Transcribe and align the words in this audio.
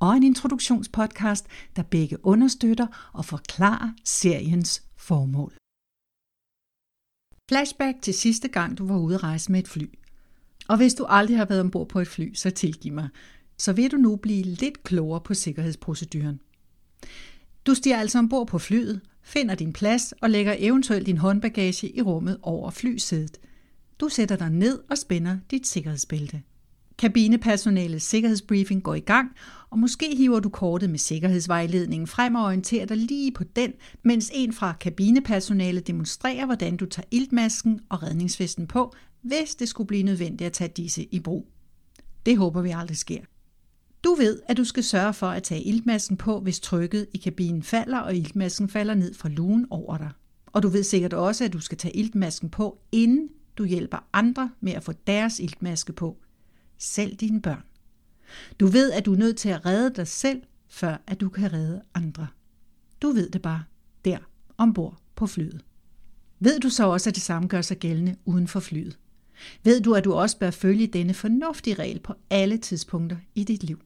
og 0.00 0.16
en 0.16 0.22
introduktionspodcast, 0.22 1.46
der 1.76 1.82
begge 1.82 2.26
understøtter 2.26 3.10
og 3.12 3.24
forklarer 3.24 3.90
seriens 4.04 4.82
formål. 4.96 5.52
Flashback 7.48 8.02
til 8.02 8.14
sidste 8.14 8.48
gang, 8.48 8.78
du 8.78 8.86
var 8.86 8.98
ude 8.98 9.14
at 9.14 9.22
rejse 9.22 9.52
med 9.52 9.60
et 9.60 9.68
fly. 9.68 9.86
Og 10.68 10.76
hvis 10.76 10.94
du 10.94 11.04
aldrig 11.08 11.36
har 11.36 11.44
været 11.44 11.60
ombord 11.60 11.88
på 11.88 12.00
et 12.00 12.08
fly, 12.08 12.34
så 12.34 12.50
tilgiv 12.50 12.92
mig. 12.92 13.08
Så 13.58 13.72
vil 13.72 13.90
du 13.90 13.96
nu 13.96 14.16
blive 14.16 14.42
lidt 14.42 14.82
klogere 14.82 15.20
på 15.20 15.34
sikkerhedsproceduren. 15.34 16.40
Du 17.66 17.74
stiger 17.74 17.98
altså 17.98 18.18
ombord 18.18 18.46
på 18.46 18.58
flyet, 18.58 19.00
finder 19.22 19.54
din 19.54 19.72
plads 19.72 20.12
og 20.12 20.30
lægger 20.30 20.56
eventuelt 20.58 21.06
din 21.06 21.18
håndbagage 21.18 21.96
i 21.96 22.02
rummet 22.02 22.38
over 22.42 22.70
flysædet. 22.70 23.38
Du 24.00 24.08
sætter 24.08 24.36
dig 24.36 24.50
ned 24.50 24.78
og 24.90 24.98
spænder 24.98 25.38
dit 25.50 25.66
sikkerhedsbælte. 25.66 26.42
Kabinepersonalets 27.00 28.04
sikkerhedsbriefing 28.04 28.82
går 28.82 28.94
i 28.94 29.00
gang, 29.00 29.30
og 29.70 29.78
måske 29.78 30.16
hiver 30.16 30.40
du 30.40 30.48
kortet 30.48 30.90
med 30.90 30.98
sikkerhedsvejledningen 30.98 32.06
frem 32.06 32.34
og 32.34 32.44
orienterer 32.44 32.86
dig 32.86 32.96
lige 32.96 33.32
på 33.32 33.44
den, 33.44 33.72
mens 34.02 34.30
en 34.34 34.52
fra 34.52 34.72
kabinepersonalet 34.80 35.86
demonstrerer, 35.86 36.46
hvordan 36.46 36.76
du 36.76 36.86
tager 36.86 37.06
iltmasken 37.10 37.80
og 37.88 38.02
redningsvesten 38.02 38.66
på, 38.66 38.94
hvis 39.22 39.54
det 39.54 39.68
skulle 39.68 39.86
blive 39.86 40.02
nødvendigt 40.02 40.46
at 40.46 40.52
tage 40.52 40.72
disse 40.76 41.04
i 41.10 41.20
brug. 41.20 41.48
Det 42.26 42.36
håber 42.36 42.62
vi 42.62 42.70
aldrig 42.70 42.96
sker. 42.96 43.20
Du 44.04 44.14
ved, 44.14 44.40
at 44.48 44.56
du 44.56 44.64
skal 44.64 44.84
sørge 44.84 45.14
for 45.14 45.26
at 45.26 45.42
tage 45.42 45.62
iltmasken 45.62 46.16
på, 46.16 46.40
hvis 46.40 46.60
trykket 46.60 47.06
i 47.14 47.18
kabinen 47.18 47.62
falder, 47.62 47.98
og 47.98 48.16
iltmasken 48.16 48.68
falder 48.68 48.94
ned 48.94 49.14
fra 49.14 49.28
lugen 49.28 49.66
over 49.70 49.96
dig. 49.96 50.10
Og 50.46 50.62
du 50.62 50.68
ved 50.68 50.82
sikkert 50.82 51.12
også, 51.12 51.44
at 51.44 51.52
du 51.52 51.60
skal 51.60 51.78
tage 51.78 51.96
iltmasken 51.96 52.50
på, 52.50 52.78
inden 52.92 53.28
du 53.58 53.64
hjælper 53.64 53.98
andre 54.12 54.50
med 54.60 54.72
at 54.72 54.82
få 54.82 54.92
deres 55.06 55.40
iltmaske 55.40 55.92
på– 55.92 56.16
selv 56.80 57.16
dine 57.16 57.42
børn. 57.42 57.62
Du 58.60 58.66
ved, 58.66 58.92
at 58.92 59.06
du 59.06 59.12
er 59.12 59.18
nødt 59.18 59.36
til 59.36 59.48
at 59.48 59.66
redde 59.66 59.96
dig 59.96 60.06
selv, 60.06 60.42
før 60.68 60.96
at 61.06 61.20
du 61.20 61.28
kan 61.28 61.52
redde 61.52 61.82
andre. 61.94 62.26
Du 63.02 63.08
ved 63.08 63.30
det 63.30 63.42
bare 63.42 63.64
der 64.04 64.18
ombord 64.58 64.98
på 65.16 65.26
flyet. 65.26 65.64
Ved 66.40 66.60
du 66.60 66.68
så 66.68 66.86
også, 66.86 67.10
at 67.10 67.14
det 67.14 67.22
samme 67.22 67.48
gør 67.48 67.60
sig 67.62 67.78
gældende 67.78 68.16
uden 68.24 68.48
for 68.48 68.60
flyet? 68.60 68.98
Ved 69.64 69.80
du, 69.80 69.94
at 69.94 70.04
du 70.04 70.14
også 70.14 70.38
bør 70.38 70.50
følge 70.50 70.86
denne 70.86 71.14
fornuftige 71.14 71.74
regel 71.74 72.00
på 72.00 72.14
alle 72.30 72.58
tidspunkter 72.58 73.16
i 73.34 73.44
dit 73.44 73.64
liv? 73.64 73.80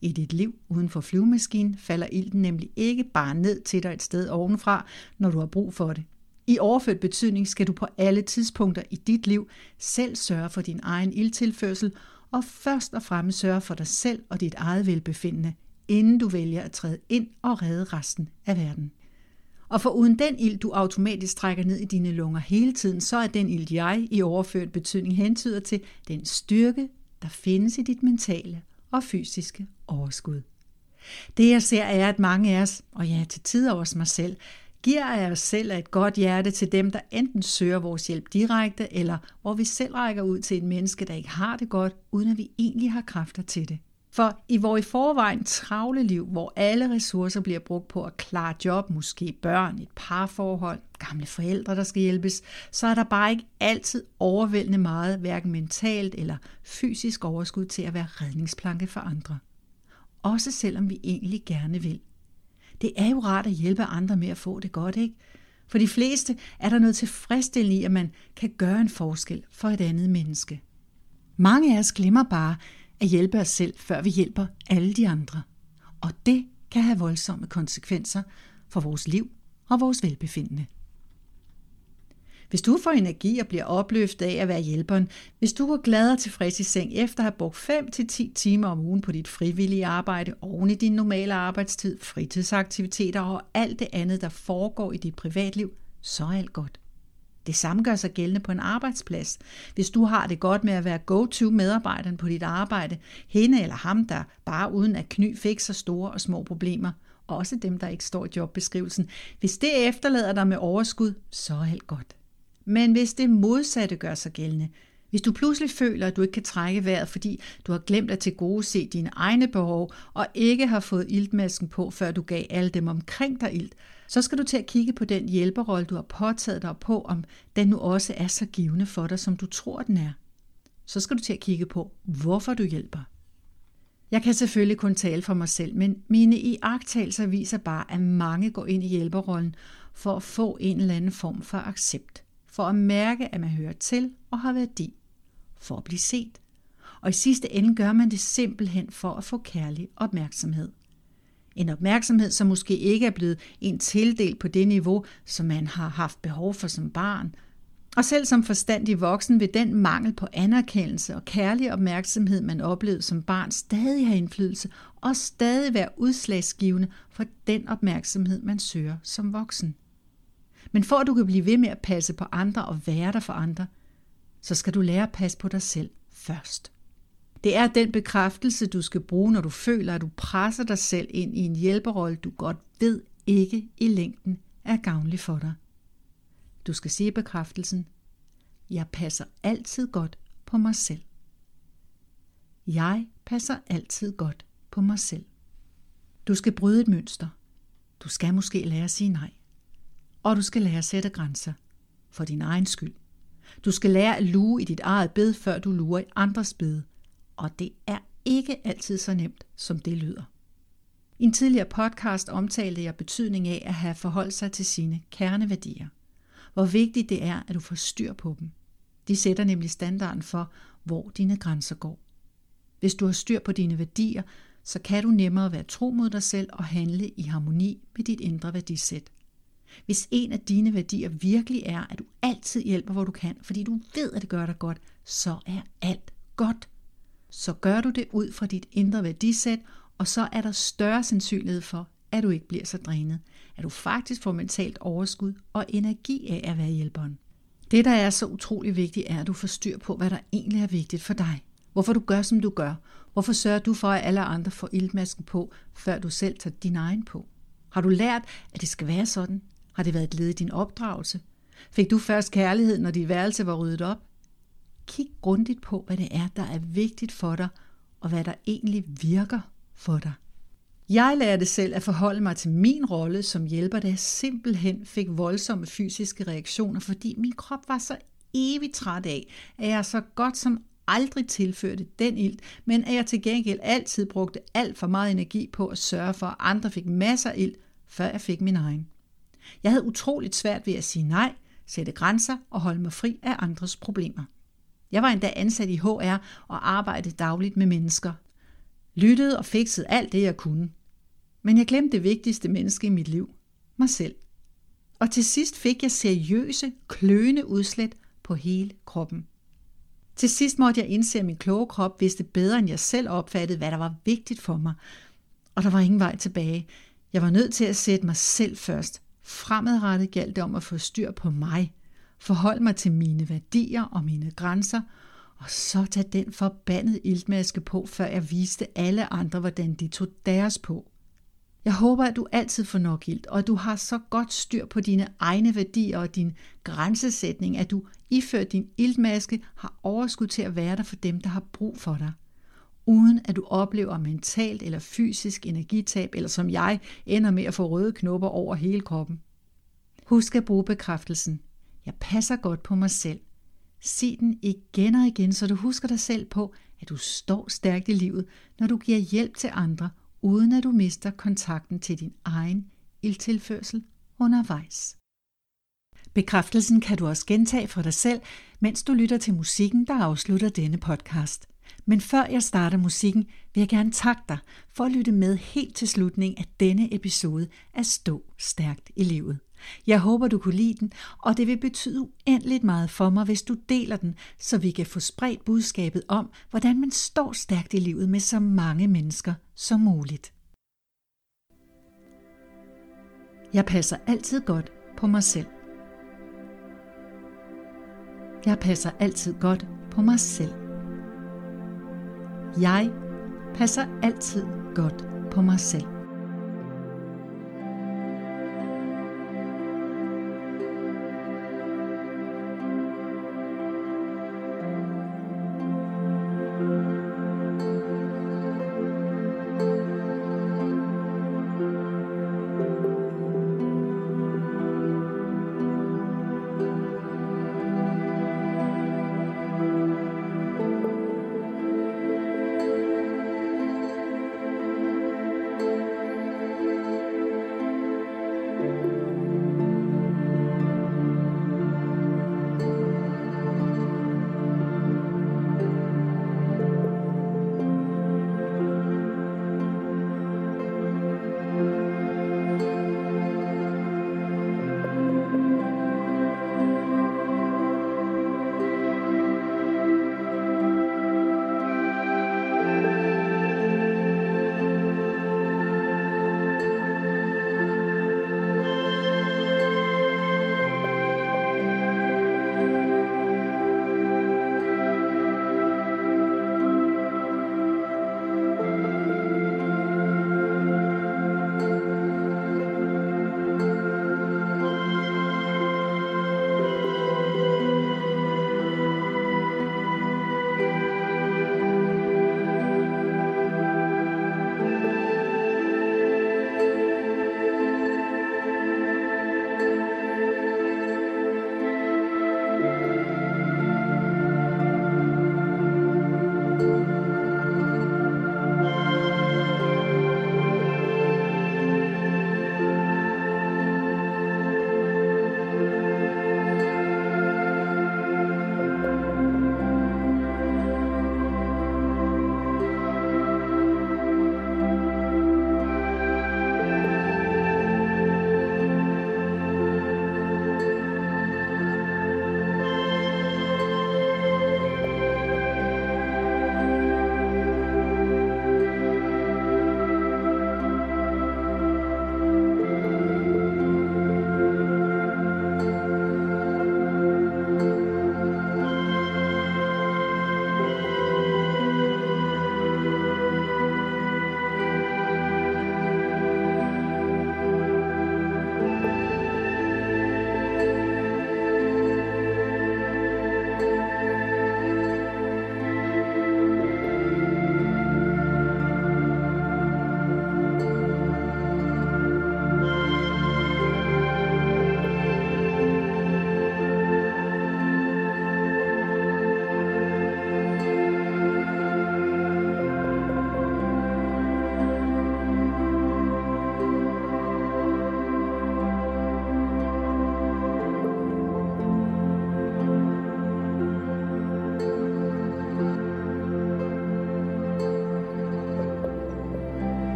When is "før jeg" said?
287.86-288.20, 327.86-328.30, 372.00-372.42